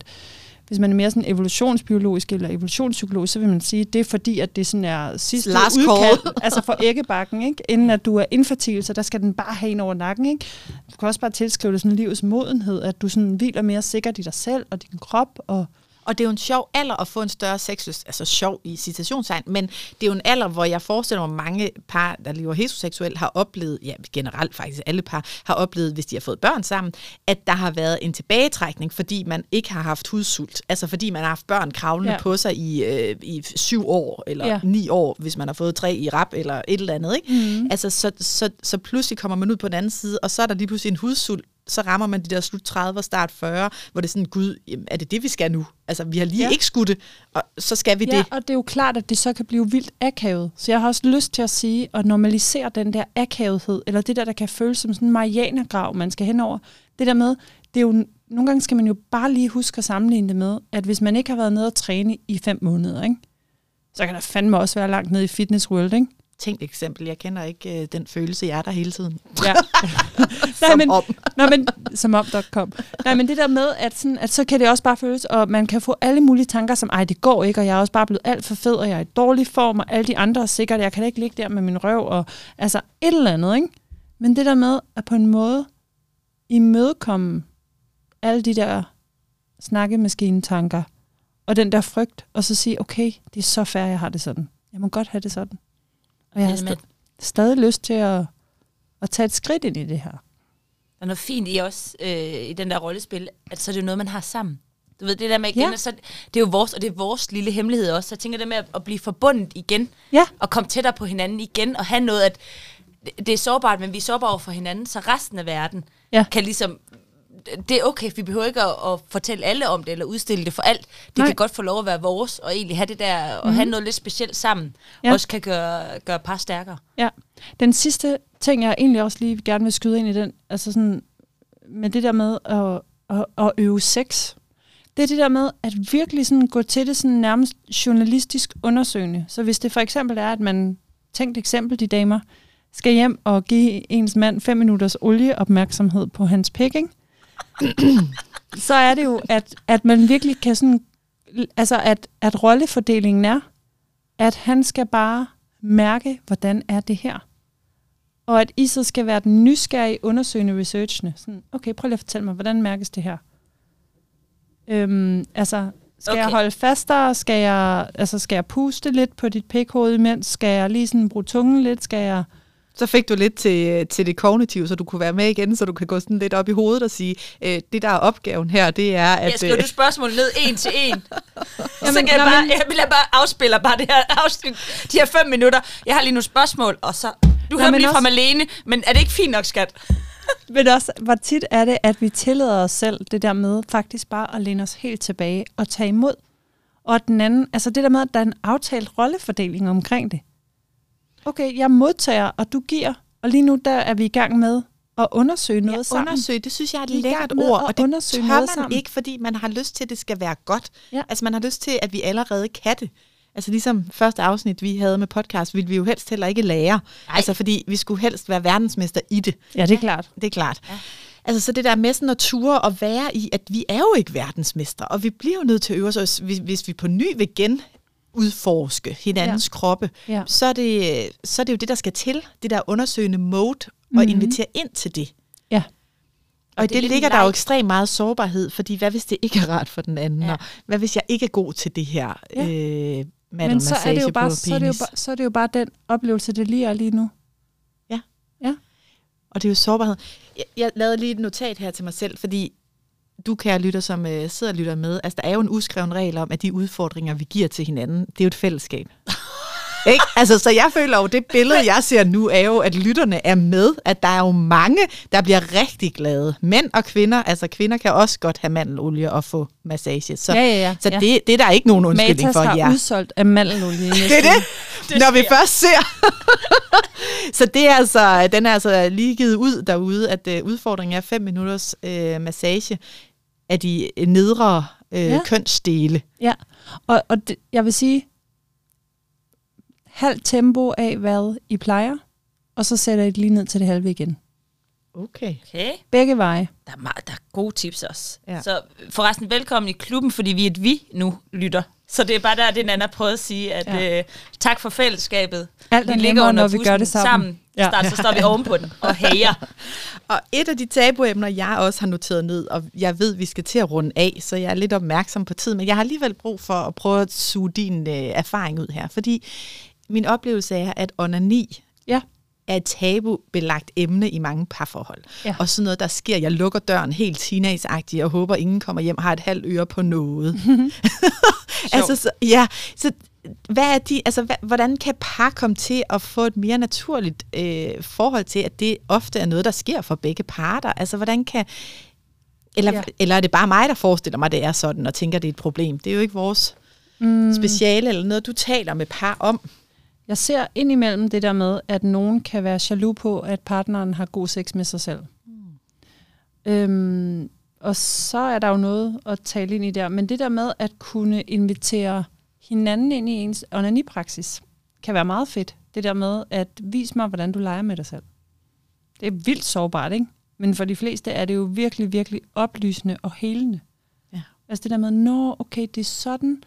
[0.68, 4.04] hvis man er mere sådan evolutionsbiologisk eller evolutionspsykologisk, så vil man sige, at det er
[4.04, 6.34] fordi, at det sådan er sidste Last udkald, call.
[6.42, 7.62] altså for æggebakken, ikke?
[7.68, 10.26] inden at du er infertil, så der skal den bare have en over nakken.
[10.26, 10.44] Ikke?
[10.92, 14.18] Du kan også bare tilskrive det sådan livets modenhed, at du sådan hviler mere sikkert
[14.18, 15.66] i dig selv og din krop, og
[16.06, 18.76] Og det er jo en sjov alder at få en større sexlyst, altså sjov i
[18.76, 22.54] citationstegn, men det er jo en alder, hvor jeg forestiller mig, mange par, der lever
[22.54, 26.62] heteroseksuelt, har oplevet, ja generelt faktisk alle par, har oplevet, hvis de har fået børn
[26.62, 26.92] sammen,
[27.26, 30.62] at der har været en tilbagetrækning, fordi man ikke har haft hudsult.
[30.68, 32.18] Altså fordi man har haft børn kravlende Ja.
[32.18, 34.60] på sig i, øh, i syv år, eller ja.
[34.62, 37.16] ni år, hvis man har fået tre i rap, eller et eller andet.
[37.16, 37.60] Ikke?
[37.60, 37.68] Mm.
[37.70, 40.46] Altså så, så, så pludselig kommer man ud på den anden side, og så er
[40.46, 43.70] der lige pludselig en hudsult, så rammer man de der slut 30 og start 40,
[43.92, 45.66] hvor det er sådan, gud, jamen, er det det, vi skal nu?
[45.88, 46.44] Altså, vi har lige Ja.
[46.44, 46.50] ja.
[46.50, 46.98] ikke skudt det,
[47.34, 48.26] og så skal vi Ja, det.
[48.30, 50.50] og det er jo klart, at det så kan blive vildt akavet.
[50.56, 54.16] Så jeg har også lyst til at sige, at normalisere den der akavethed, eller det
[54.16, 56.58] der, der kan føles som sådan en marianergrav, man skal henover.
[56.98, 57.28] Det der med,
[57.74, 60.58] det er jo, nogle gange skal man jo bare lige huske at sammenligne det med,
[60.72, 63.16] at hvis man ikke har været nede og træne i fem måneder, ikke?
[63.94, 66.06] så kan der fandme også være langt nede i Fitness World, ikke?
[66.38, 69.18] Tænkt eksempel, jeg kender ikke øh, den følelse, jeg er der hele tiden.
[69.44, 69.54] Ja.
[70.68, 71.02] Som men, om.
[71.36, 72.72] Nå, men, som om.com.
[73.04, 75.50] Nej, men det der med, at, sådan, at så kan det også bare føles, og
[75.50, 77.92] man kan få alle mulige tanker, som, ej, det går ikke, og jeg er også
[77.92, 80.42] bare blevet alt for fed, og jeg er i dårlig form, og alle de andre
[80.42, 82.24] er sikkert, jeg kan da ikke ligge der med min røv, og
[82.58, 83.68] altså et eller andet, ikke?
[84.18, 85.66] Men det der med, at på en måde
[86.48, 87.44] imødekomme
[88.22, 88.82] alle de der
[89.60, 90.82] snakkemaskinetanker,
[91.46, 94.20] og den der frygt, og så sige, okay, det er så fair, jeg har det
[94.20, 94.48] sådan.
[94.72, 95.58] Jeg må godt have det sådan.
[96.36, 96.86] Og jeg har Men- sta-
[97.20, 98.24] stadig lyst til at,
[99.02, 100.10] at tage et skridt ind i det her.
[100.10, 103.80] Der er noget fint i også, øh, i den der rollespil, at så er det
[103.80, 104.60] jo noget, man har sammen.
[105.00, 105.76] Du ved, det der med igen, Ja.
[105.76, 105.90] så,
[106.34, 108.08] det er jo vores, og det er vores lille hemmelighed også.
[108.08, 110.26] Så jeg tænker det med at, at blive forbundet igen, Ja.
[110.40, 112.38] og komme tættere på hinanden igen, og have noget, at
[113.18, 116.24] det- er sårbart, men vi er sårbare for hinanden, så resten af verden Ja.
[116.32, 116.78] kan ligesom,
[117.68, 120.52] det er okay, vi behøver ikke at, at fortælle alle om det, eller udstille det
[120.52, 120.80] for alt.
[121.06, 121.26] Det Nej.
[121.26, 123.84] kan godt få lov at være vores, og egentlig have det der, og have noget
[123.84, 125.12] lidt specielt sammen, Ja.
[125.12, 126.76] også kan gøre, gøre par stærkere.
[126.98, 127.08] Ja.
[127.60, 131.02] Den sidste ting, jeg egentlig også lige gerne vil skyde ind i den, altså sådan,
[131.68, 132.80] med det der med at,
[133.18, 134.34] at, at øve sex,
[134.96, 137.52] det er det der med at virkelig sådan gå til det sådan nærmest
[137.86, 139.24] journalistisk undersøgende.
[139.28, 140.78] Så hvis det for eksempel er, at man,
[141.12, 142.20] tænkt eksempel, de damer,
[142.72, 146.88] skal hjem og give ens mand fem minutters olieopmærksomhed på hans ikke?
[148.56, 150.80] Så er det jo, at, at man virkelig kan sådan,
[151.56, 153.40] altså at, at rollefordelingen er,
[154.18, 155.26] at han skal bare
[155.62, 157.26] mærke, hvordan er det her?
[158.26, 161.12] Og at I så skal være den nysgerrige, undersøgende researchende.
[161.16, 163.16] Sådan, okay, prøv lige at fortælle mig, hvordan mærkes det her?
[164.68, 166.22] Øhm, altså, skal okay.
[166.22, 167.14] jeg holde fastere?
[167.14, 170.26] Skal jeg, altså, skal jeg puste lidt på dit pikhoved imens?
[170.26, 171.84] Skal jeg lige sådan bruge tungen lidt?
[171.84, 172.24] Skal jeg...
[172.78, 175.64] Så fik du lidt til, til det kognitive, så du kunne være med igen, så
[175.64, 178.50] du kan gå sådan lidt op i hovedet og sige, øh, det der er opgaven
[178.50, 179.30] her, det er, at...
[179.30, 180.94] Jeg skriver øh, du spørgsmål ned en til en.
[181.02, 184.56] så Jamen, kan jeg bare, jeg vil bare afspille bare det her afsnit,
[184.92, 185.60] de her fem minutter.
[185.86, 187.12] Jeg har lige nogle spørgsmål, og så...
[187.50, 189.74] Du hører men lige fra Malene, men er det ikke fint nok, skat?
[190.48, 194.08] Men også, hvor tit er det, at vi tillader os selv det der med faktisk
[194.08, 196.14] bare at læne os helt tilbage og tage imod.
[196.84, 200.20] Og den anden, altså det der med, at der er en aftalt rollefordeling omkring det.
[201.26, 204.62] Okay, jeg modtager, og du giver, og lige nu der er vi i gang med
[204.98, 206.08] at undersøge noget ja, sammen.
[206.08, 208.72] undersøge, det synes jeg er et er lækkert ord, og det tør noget man sammen.
[208.72, 210.70] ikke, fordi man har lyst til, at det skal være godt.
[210.92, 211.02] Ja.
[211.08, 212.90] Altså man har lyst til, at vi allerede kan det.
[213.34, 216.80] Altså ligesom første afsnit, vi havde med podcast, ville vi jo helst heller ikke lære.
[217.08, 217.16] Nej.
[217.16, 219.34] Altså fordi vi skulle helst være verdensmester i det.
[219.54, 220.10] Ja, det er klart.
[220.14, 220.60] Det er klart.
[220.68, 220.78] Ja.
[221.24, 223.94] Altså så det der med sådan at ture og være i, at vi er jo
[223.96, 226.88] ikke verdensmester, og vi bliver jo nødt til at øve os, hvis, hvis vi på
[226.88, 227.60] ny vil gen
[228.16, 229.50] udforske hinandens ja.
[229.50, 230.22] kroppe, Ja.
[230.26, 233.58] så, er det, så er det jo det, der skal til, det der undersøgende mode,
[233.96, 234.08] og Mhm.
[234.08, 235.14] invitere ind til det.
[235.50, 235.62] Ja.
[236.56, 239.38] Og, og det det, ligger der jo ekstremt meget sårbarhed, fordi hvad hvis det ikke
[239.38, 240.26] er rart for den anden, ja.
[240.26, 240.32] Ja.
[240.32, 242.42] og hvad hvis jeg ikke er god til det her Ja.
[242.42, 245.24] øh, Men så er, det jo bare, så, er det jo bare, så er det
[245.24, 247.10] jo bare den oplevelse, det lige er lige nu.
[249.30, 249.96] Og det er jo sårbarhed.
[250.36, 252.52] Jeg, jeg lavede lige et notat her til mig selv, fordi
[253.26, 255.94] du, kære lytter, som øh, sidder og lytter med, altså der er jo en uskreven
[255.94, 258.86] regel om, at de udfordringer, vi giver til hinanden, det er jo et fællesskab.
[259.86, 260.04] Ikke?
[260.16, 263.34] Altså, så jeg føler jo, det billede, jeg ser nu, er jo, at lytterne er
[263.34, 264.78] med, at der er jo mange,
[265.12, 266.34] der bliver rigtig glade.
[266.40, 270.16] Mænd og kvinder, altså kvinder kan også godt have mandelolie og få massage.
[270.16, 270.76] Så, Ja, ja, ja.
[270.80, 270.98] så Ja.
[271.00, 272.72] det, det er der ikke nogen undskyldning Matas for har jer.
[272.72, 273.90] udsolgt af mandelolie.
[274.08, 274.44] Det er det.
[274.88, 276.06] Det når vi først ser.
[277.38, 281.00] så det er altså, den er altså lige givet ud derude, at uh, udfordringen er
[281.00, 282.78] 5 minutters uh, massage
[283.48, 285.20] af de nedre uh, ja.
[285.24, 286.02] kønsdele.
[286.20, 286.32] Ja,
[286.86, 288.06] og, og det, jeg vil sige,
[289.86, 291.96] halvt tempo af, hvad I plejer,
[292.56, 294.16] og så sætter I det lige ned til det halve igen.
[294.96, 295.34] Okay.
[295.48, 295.70] okay.
[295.90, 296.48] Begge veje.
[296.66, 298.18] Der er, meget, der er gode tips også.
[298.28, 298.42] Ja.
[298.42, 301.62] Så forresten, velkommen i klubben, fordi vi er et vi nu lytter.
[301.88, 303.98] Så det er bare der, det Nana prøvede at sige, at ja.
[303.98, 304.04] øh,
[304.40, 305.48] tak for fællesskabet.
[305.70, 307.10] Alt vi ligger under når vi gør det sammen.
[307.10, 307.40] sammen.
[307.56, 307.68] Ja.
[307.70, 309.34] Start, så står vi ovenpå den og hager.
[310.08, 313.44] og et af de tabuemner, jeg også har noteret ned, og jeg ved, vi skal
[313.44, 316.14] til at runde af, så jeg er lidt opmærksom på tid, men jeg har alligevel
[316.14, 319.26] brug for at prøve at suge din øh, erfaring ud her, fordi
[319.88, 321.62] min oplevelse er, at onani
[322.48, 325.02] er et tabubelagt emne i mange parforhold.
[325.24, 325.36] Ja.
[325.38, 328.98] Og sådan noget, der sker, jeg lukker døren helt teenageagtigt og håber, ingen kommer hjem
[328.98, 330.34] har et halvt øre på noget.
[331.72, 332.90] altså, så, ja, så
[333.48, 337.26] hvad er de, altså, hvad, hvordan kan par komme til at få et mere naturligt
[337.36, 340.72] øh, forhold til, at det ofte er noget, der sker for begge parter?
[340.72, 341.44] Altså, hvordan kan...
[342.56, 342.82] Eller, ja.
[342.98, 345.28] eller er det bare mig, der forestiller mig, at det er sådan, og tænker, det
[345.28, 345.78] er et problem?
[345.78, 346.56] Det er jo ikke vores
[346.98, 347.34] mm.
[347.34, 349.40] speciale, eller noget, du taler med par om.
[350.08, 354.06] Jeg ser indimellem det der med, at nogen kan være jaloux på, at partneren har
[354.06, 355.00] god sex med sig selv.
[355.26, 356.52] Mm.
[356.52, 359.88] Øhm, og så er der jo noget at tale ind i der.
[359.88, 362.04] Men det der med at kunne invitere
[362.48, 364.42] hinanden ind i ens onanipraksis,
[364.82, 365.56] kan være meget fedt.
[365.74, 368.02] Det der med at vise mig, hvordan du leger med dig selv.
[369.00, 370.06] Det er vildt sårbart, ikke?
[370.38, 373.60] Men for de fleste er det jo virkelig, virkelig oplysende og helende.
[374.12, 374.22] Ja.
[374.48, 376.42] Altså det der med, nå, okay, det er sådan,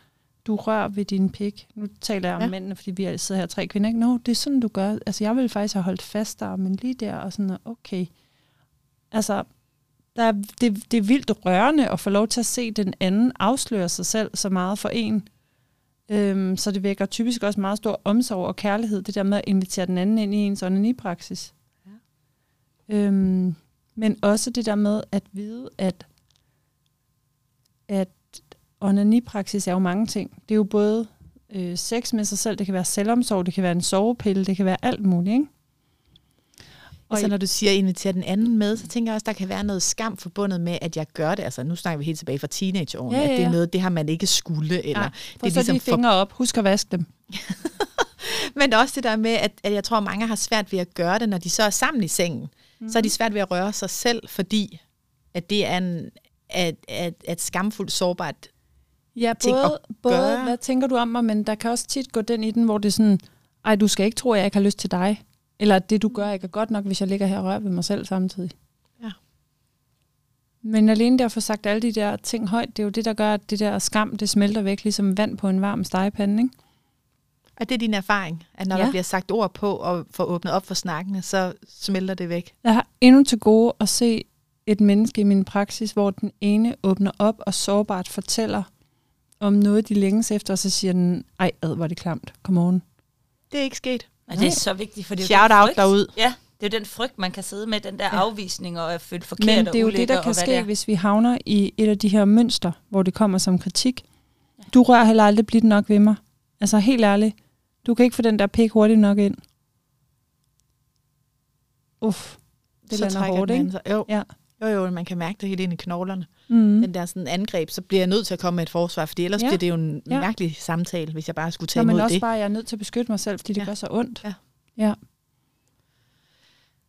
[0.48, 1.68] du rører ved din pik.
[1.76, 2.50] Nu taler jeg om ja.
[2.50, 3.88] mændene, fordi vi sidder her tre kvinder.
[3.90, 4.00] Ikke?
[4.00, 4.98] Nå, det er sådan, du gør.
[5.06, 8.06] Altså, jeg ville faktisk have holdt fast der, men lige der, og sådan, okay.
[9.12, 9.44] Altså,
[10.16, 13.32] der er, det, det er vildt rørende at få lov til at se den anden
[13.40, 15.28] afsløre sig selv så meget for en.
[16.10, 19.44] Øhm, så det vækker typisk også meget stor omsorg og kærlighed, det der med at
[19.48, 21.54] invitere den anden ind i ens onani-praksis.
[22.90, 22.96] Ja.
[22.96, 23.56] Øhm,
[23.96, 26.08] men også det der med at vide, at,
[27.88, 28.10] at
[28.82, 30.32] onanipraksis er jo mange ting.
[30.50, 31.08] Det er jo både
[31.56, 34.58] øh, sex med sig selv, det kan være selvomsorg, det kan være en sovepille, det
[34.58, 35.48] kan være alt muligt, ikke?
[37.10, 39.26] Og så når du siger, at invitere den anden med, så tænker jeg også, at
[39.26, 41.44] der kan være noget skam forbundet med, at jeg gør det.
[41.44, 43.34] Altså, nu snakker vi helt tilbage fra teenageårene, ja, ja, ja.
[43.34, 44.84] at det er noget, det har man ikke skulle.
[44.84, 46.32] Eller, ja, det er så ligesom de fingre op.
[46.32, 47.06] Husk at vaske dem.
[48.60, 51.20] Men også det der med, at, at jeg tror, mange har svært ved at gøre
[51.20, 52.48] det, når de så er sammen i sengen.
[52.80, 52.90] Mm.
[52.90, 53.12] Så er de mhm.
[53.12, 54.80] svært ved at røre sig selv, fordi
[55.34, 56.10] at det er en,
[56.50, 58.48] at, at, at skamfuldt sårbart
[59.20, 62.44] Ja, både, både hvad tænker du om mig, men der kan også tit gå den
[62.44, 63.20] i den, hvor det er sådan,
[63.66, 65.24] ej, du skal ikke tro, at jeg ikke har lyst til dig.
[65.60, 67.60] Eller at det, du gør, ikke er godt nok, hvis jeg ligger her og rører
[67.60, 68.52] ved mig selv samtidig.
[69.04, 69.12] Ja.
[70.62, 73.14] Men alene der få sagt alle de der ting højt, det er jo det, der
[73.14, 76.56] gør, at det der skam, det smelter væk, ligesom vand på en varm stegepande, ikke?
[77.58, 78.84] Er det din erfaring, at når ja.
[78.84, 82.54] der bliver sagt ord på og får åbnet op for snakkene, så smelter det væk?
[82.64, 84.24] Jeg har endnu til gode at se
[84.66, 88.64] et menneske i min praksis, hvor den ene åbner op og sårbart fortæller,
[89.40, 92.34] om noget, de længes efter, og så siger den, ej, ad, var det klamt.
[92.44, 92.82] Come on.
[93.52, 94.08] Det er ikke sket.
[94.28, 96.08] Og det er så vigtigt, for det er Shout out derud.
[96.18, 98.20] Ja, det er jo den frygt, man kan sidde med, den der ja.
[98.20, 100.94] afvisning og er følt forkert Men det er jo det, der kan ske, hvis vi
[100.94, 104.04] havner i et af de her mønster, hvor det kommer som kritik.
[104.58, 104.64] Ja.
[104.74, 106.16] Du rører heller aldrig blidt nok ved mig.
[106.62, 107.36] Altså helt ærligt,
[107.88, 109.36] du kan ikke få den der pik hurtigt nok ind.
[112.02, 112.36] Uff,
[112.90, 113.80] det så lander hårdt, ikke?
[113.92, 114.06] Jo.
[114.10, 114.22] Ja.
[114.62, 116.26] Jo, jo, man kan mærke det helt ind i knoglerne.
[116.48, 116.82] Mm.
[116.82, 119.26] Den der sådan angreb, så bliver jeg nødt til at komme med et forsvar, fordi
[119.26, 119.48] ellers ja.
[119.48, 120.20] bliver det jo en ja.
[120.20, 122.22] mærkelig samtale, hvis jeg bare skulle tage Nå, men også det.
[122.22, 123.66] bare, jeg er nødt til at beskytte mig selv, fordi det ja.
[123.66, 124.22] gør så ondt.
[124.24, 124.34] Ja.
[124.78, 124.94] ja.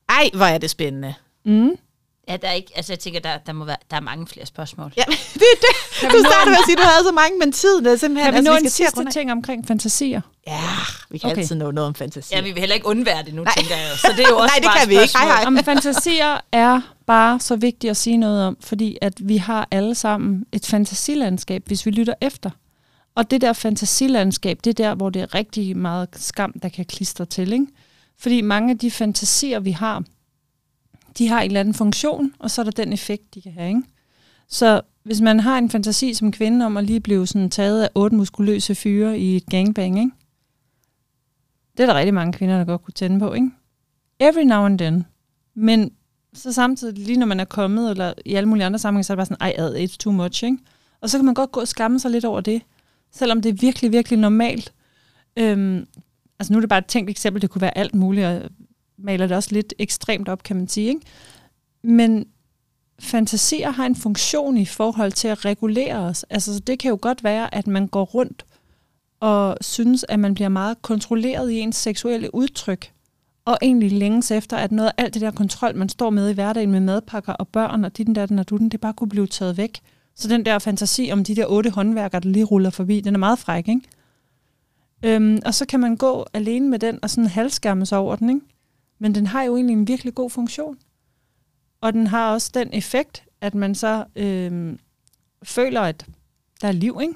[0.08, 1.14] Ej, hvor er det spændende.
[1.44, 1.70] Mm.
[2.30, 4.46] Ja, der er ikke, altså jeg tænker, der, der, må være, der er mange flere
[4.46, 4.92] spørgsmål.
[4.96, 5.02] Ja,
[5.40, 6.12] det er det.
[6.12, 8.24] Du startede med at sige, at du havde så mange, men tiden er simpelthen...
[8.24, 10.20] Kan vi altså, nå en sidste ting omkring fantasier?
[10.46, 10.60] Ja,
[11.10, 11.40] vi kan okay.
[11.40, 12.38] altid nå noget om fantasier.
[12.38, 13.54] Ja, vi vil heller ikke undvære det nu, Nej.
[13.56, 13.98] tænker jeg.
[13.98, 15.18] Så det er jo også Nej, det kan vi ikke.
[15.18, 15.44] Hej, hej.
[15.46, 19.94] Om fantasier er bare så vigtigt at sige noget om, fordi at vi har alle
[19.94, 22.50] sammen et fantasilandskab, hvis vi lytter efter.
[23.14, 26.84] Og det der fantasilandskab, det er der, hvor det er rigtig meget skam, der kan
[26.84, 27.52] klistre til.
[27.52, 27.66] Ikke?
[28.18, 30.02] Fordi mange af de fantasier, vi har,
[31.20, 33.68] de har en eller anden funktion, og så er der den effekt, de kan have.
[33.68, 33.82] Ikke?
[34.48, 37.88] Så hvis man har en fantasi som kvinde om at lige blive sådan taget af
[37.94, 40.10] otte muskuløse fyre i et gangbang, ikke?
[41.76, 43.32] det er der rigtig mange kvinder, der godt kunne tænde på.
[43.32, 43.50] Ikke?
[44.20, 45.04] Every now and then.
[45.54, 45.90] Men
[46.32, 49.14] så samtidig, lige når man er kommet, eller i alle mulige andre sammenhænge, så er
[49.14, 50.58] det bare sådan, ej, ad, it's too much, ikke?
[51.00, 52.62] Og så kan man godt gå og skamme sig lidt over det,
[53.12, 54.72] selvom det er virkelig, virkelig normalt.
[55.36, 55.86] Øhm,
[56.38, 58.42] altså nu er det bare et tænkt eksempel, det kunne være alt muligt, og
[59.02, 61.00] maler det også lidt ekstremt op, kan man sige, ikke?
[61.82, 62.26] Men
[63.00, 66.24] fantasier har en funktion i forhold til at regulere os.
[66.30, 68.44] Altså det kan jo godt være, at man går rundt
[69.20, 72.92] og synes, at man bliver meget kontrolleret i ens seksuelle udtryk,
[73.44, 76.32] og egentlig længes efter, at noget af alt det der kontrol, man står med i
[76.32, 79.26] hverdagen med madpakker og børn og dit der, den og dutten, det bare kunne blive
[79.26, 79.80] taget væk.
[80.16, 83.18] Så den der fantasi om de der otte håndværkere, der lige ruller forbi, den er
[83.18, 83.80] meget fræk, ikke?
[85.02, 88.28] Øhm, og så kan man gå alene med den og sådan halvskærme sig over den,
[88.28, 88.40] ikke?
[89.02, 90.78] Men den har jo egentlig en virkelig god funktion.
[91.80, 94.78] Og den har også den effekt, at man så øhm,
[95.42, 96.06] føler, at
[96.60, 97.14] der er liv, ikke?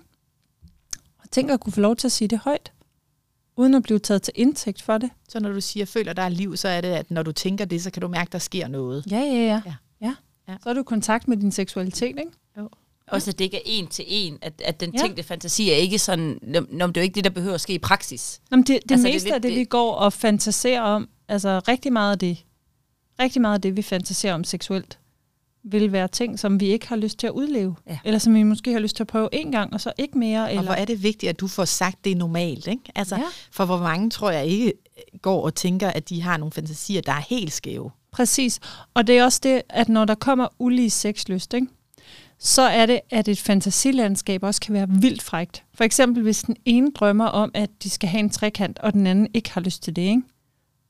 [1.19, 2.73] Og tænker at kunne få lov til at sige det højt,
[3.57, 5.11] uden at blive taget til indtægt for det.
[5.29, 7.65] Så når du siger, føler, der er liv, så er det, at når du tænker
[7.65, 9.05] det, så kan du mærke, der sker noget.
[9.11, 9.63] Ja, ja, ja.
[9.67, 9.73] Ja.
[10.01, 10.15] ja.
[10.49, 10.57] Ja.
[10.63, 12.31] Så er du i kontakt med din seksualitet, ikke?
[13.07, 14.99] Også at det ikke er en til en, at, at den Ja.
[15.01, 16.39] tænkte fantasi er ikke sådan,
[16.71, 18.41] når det er jo ikke det, der behøver at ske i praksis.
[18.51, 20.81] Nå, men det, det Altså, det meste lidt af det, det- vi går og fantaserer
[20.81, 22.45] om, altså rigtig meget af det,
[23.21, 24.99] rigtig meget af det, vi fantaserer om seksuelt,
[25.65, 27.77] vil være ting, som vi ikke har lyst til at udleve.
[27.89, 27.99] Ja.
[28.05, 30.43] Eller som vi måske har lyst til at prøve en gang, og så ikke mere.
[30.43, 32.67] Og Eller, hvor er det vigtigt, at du får sagt, det er normalt.
[32.67, 32.83] Ikke?
[32.95, 33.23] Altså, Ja.
[33.51, 34.73] For hvor mange tror jeg ikke
[35.23, 37.91] går og tænker, at de har nogle fantasier, der er helt skæve.
[38.13, 38.61] Præcis.
[38.95, 41.67] Og det er også det, at når der kommer ulige sexlyst, ikke?
[42.39, 45.65] så er det, at et fantasilandskab også kan være vildt frægt.
[45.75, 49.07] For eksempel, hvis den ene drømmer om, at de skal have en trekant, og den
[49.07, 50.23] anden ikke har lyst til det, ikke?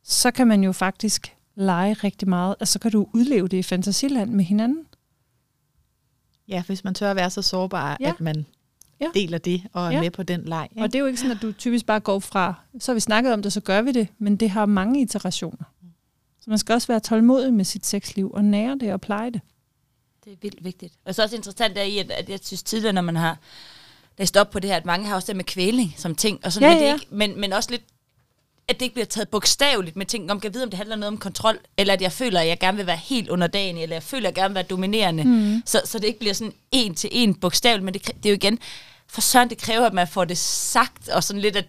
[0.04, 3.62] Så kan man jo faktisk lege rigtig meget, og så kan du udleve det i
[3.62, 4.86] fantasiland med hinanden.
[6.48, 8.08] Ja, hvis man tør at være så sårbar, Ja.
[8.08, 8.46] at man
[9.00, 9.06] Ja.
[9.14, 10.00] deler det og er Ja.
[10.00, 10.68] med på den leg.
[10.70, 10.82] Ikke?
[10.82, 13.00] Og det er jo ikke sådan, at du typisk bare går fra, så har vi
[13.00, 15.64] snakket om det, så gør vi det, men det har mange iterationer.
[16.40, 19.40] Så man skal også være tålmodig med sit sexliv, og nære det og pleje det.
[20.24, 20.94] Det er vildt vigtigt.
[21.04, 23.38] Og så også interessant er i, at, at jeg synes tidligere, når man har
[24.18, 26.52] læst op på det her, at mange har også det med kvælning som ting, og
[26.52, 26.94] sådan, Ja, det ja.
[26.94, 27.82] ikke, men, men også lidt,
[28.68, 31.12] at det ikke bliver taget bogstaveligt med ting, om kan vide, om det handler noget
[31.12, 34.02] om kontrol, eller at jeg føler, at jeg gerne vil være helt underdanig, eller jeg
[34.02, 35.62] føler, at jeg gerne vil være dominerende, mm.
[35.66, 38.34] så, så det ikke bliver sådan en til en bogstaveligt, men det, det er jo
[38.34, 38.58] igen,
[39.08, 41.66] for sådan det kræver, at man får det sagt, og sådan lidt, at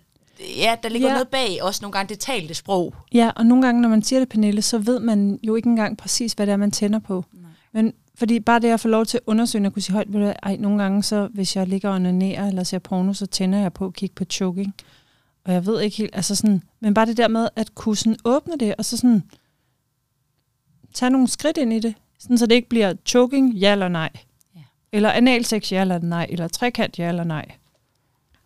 [0.58, 1.14] ja, der ligger Ja.
[1.14, 2.96] noget bag, også nogle gange det talte sprog.
[3.14, 5.98] Ja, og nogle gange, når man siger det, Pernille, så ved man jo ikke engang
[5.98, 7.26] præcis, hvad det er, man tænder på.
[7.34, 7.52] Nej.
[7.72, 10.20] Men fordi bare det at få lov til at undersøge, og kunne sige højt, ved
[10.20, 13.60] du ej, nogle gange, så hvis jeg ligger og onanerer eller ser porno, så tænder
[13.60, 14.76] jeg på at kigge på choking.
[15.46, 18.18] Og jeg ved ikke helt, altså sådan, men bare det der med at kunne sådan
[18.26, 19.24] åbne det, og så sådan
[20.94, 24.10] tage nogle skridt ind i det, sådan så det ikke bliver choking, ja eller nej.
[24.56, 24.62] Ja.
[24.92, 26.28] Eller analsex, ja eller nej.
[26.30, 27.52] Eller trekant, ja eller nej.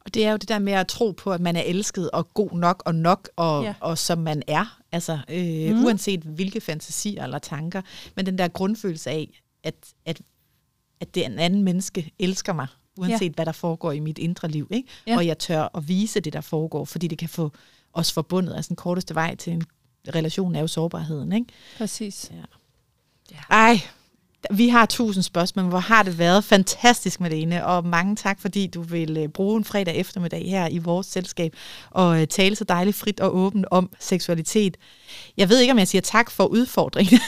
[0.05, 2.33] Og det er jo det der med at tro på, at man er elsket og
[2.33, 3.73] god nok og nok, og, Ja.
[3.79, 4.79] og som man er.
[4.91, 5.85] Altså øh, mm.
[5.85, 7.81] uanset hvilke fantasier eller tanker.
[8.15, 10.21] Men den der grundfølelse af, at, at,
[10.99, 12.67] at det er en anden menneske elsker mig,
[12.99, 13.35] uanset ja.
[13.35, 14.67] hvad der foregår i mit indre liv.
[14.71, 14.87] Ikke?
[15.07, 15.11] Ja.
[15.11, 15.17] Ja.
[15.17, 17.51] Og jeg tør at vise det, der foregår, fordi det kan få
[17.93, 18.55] os forbundet.
[18.55, 19.63] Altså den korteste vej til en
[20.15, 21.31] relation er jo sårbarheden.
[21.31, 21.47] Ikke?
[21.77, 22.31] Præcis.
[23.49, 23.79] Ej,
[24.51, 28.41] vi har tusind spørgsmål, hvor har det været fantastisk med det ene, og mange tak,
[28.41, 31.55] fordi du vil øh, bruge en fredag eftermiddag her i vores selskab
[31.89, 34.77] og øh, tale så dejligt frit og åbent om seksualitet.
[35.37, 37.19] Jeg ved ikke, om jeg siger tak for udfordringen,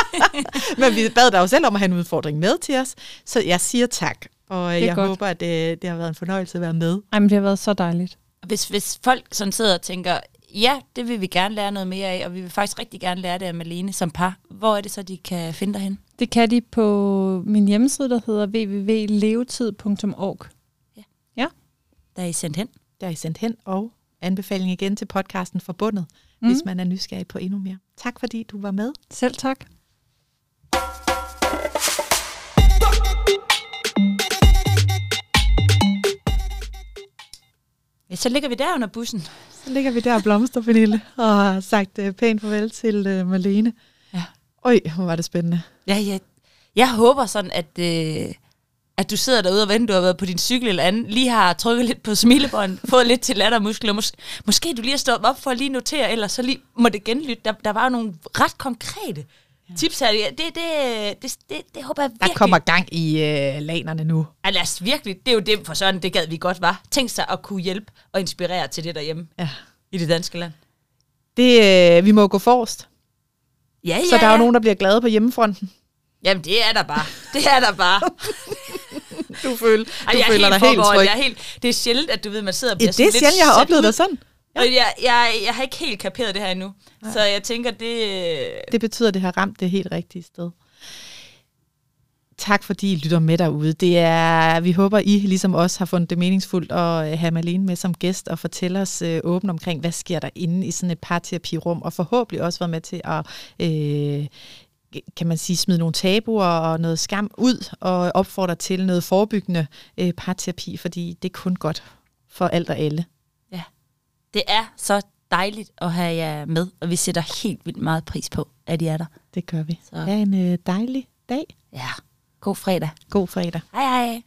[0.78, 3.40] men vi bad dig jo selv om at have en udfordring med til os, så
[3.40, 5.08] jeg siger tak, og øh, er jeg godt.
[5.08, 7.00] håber, at det, det har været en fornøjelse at være med.
[7.12, 8.18] Ej, men det har været så dejligt.
[8.46, 10.20] Hvis, hvis folk sådan sidder og tænker,
[10.54, 13.20] ja, det vil vi gerne lære noget mere af, og vi vil faktisk rigtig gerne
[13.20, 15.98] lære det af Malene som par, hvor er det så, de kan finde dig hen?
[16.18, 20.46] Det kan de på min hjemmeside, der hedder www.levetid.org.
[22.16, 22.68] Der er I sendt hen.
[23.00, 26.06] Der er I sendt hen, og anbefaling igen til podcasten Forbundet,
[26.40, 26.48] mm.
[26.48, 27.78] hvis man er nysgerrig på endnu mere.
[27.96, 28.92] Tak fordi du var med.
[29.10, 29.66] Selv tak.
[38.10, 39.20] Ja, så ligger vi der under bussen.
[39.64, 43.26] Så ligger vi der og blomster, Pernille, og har sagt uh, pænt farvel til uh,
[43.28, 43.72] Marlene.
[44.14, 44.22] Ja.
[44.64, 45.62] Øj, hvor var det spændende.
[45.86, 46.18] Ja, ja.
[46.76, 48.34] Jeg håber sådan, at, øh,
[48.96, 51.28] at du sidder derude og venter, du har været på din cykel eller andet, lige
[51.28, 53.92] har trykket lidt på smilebånd, fået lidt til lattermuskler.
[53.92, 56.88] Mås- måske du lige har stået op for at lige notere, eller så lige må
[56.88, 57.42] det genlytte.
[57.44, 59.24] Der, der var jo nogle ret konkrete
[59.70, 59.76] ja.
[59.76, 60.12] tips her.
[60.12, 62.36] Det, det, det, det, det, det håber jeg Der virkelig.
[62.36, 64.26] kommer gang i uh, lanerne nu.
[64.44, 66.82] Ja, lad os virkelig, det er jo det for sådan, det gad vi godt var.
[66.90, 69.48] Tænk sig at kunne hjælpe og inspirere til det derhjemme Ja.
[69.92, 70.52] i det danske land.
[71.36, 72.88] Det, uh, vi må gå forrest.
[73.84, 74.32] Ja, ja, Så der er ja.
[74.32, 75.70] jo nogen, der bliver glade på hjemmefronten.
[76.24, 77.04] Jamen, det er der bare.
[77.32, 78.00] Det er der bare.
[79.42, 80.96] Du, føl, Ej, du jeg er føler dig helt tryg.
[81.06, 82.96] Jeg er helt, det er sjældent, at du ved, man sidder og Ja, bliver det
[82.96, 84.18] sådan er sjældent, jeg har oplevet dig sådan.
[84.56, 86.72] Og jeg, jeg, jeg har ikke helt kaperet det her endnu.
[87.12, 88.52] Så jeg tænker, det...
[88.72, 90.50] Det betyder, at det har ramt det helt rigtige sted.
[92.38, 93.72] Tak fordi I lytter med derude.
[93.72, 97.64] Det er, vi håber, I ligesom os har fundet det meningsfuldt at øh, have Malene
[97.64, 100.90] med som gæst og fortælle os øh, åbent omkring, hvad sker der inde i sådan
[100.90, 103.26] et parterapirum, og forhåbentlig også været med til at
[103.60, 104.26] øh,
[105.16, 109.66] kan man sige, smide nogle tabuer og noget skam ud og opfordre til noget forebyggende
[109.98, 111.82] øh, parterapi, fordi det er kun godt
[112.28, 113.04] for alt og alle.
[114.34, 118.30] Det er så dejligt at have jer med, og vi sætter helt vildt meget pris
[118.30, 119.06] på, at I er der.
[119.34, 119.80] Det gør vi.
[119.90, 119.96] Så.
[119.96, 121.56] Ha' en øh, dejlig dag.
[121.72, 121.88] Ja,
[122.40, 122.90] god fredag.
[123.10, 123.60] God fredag.
[123.72, 124.22] Hej hej.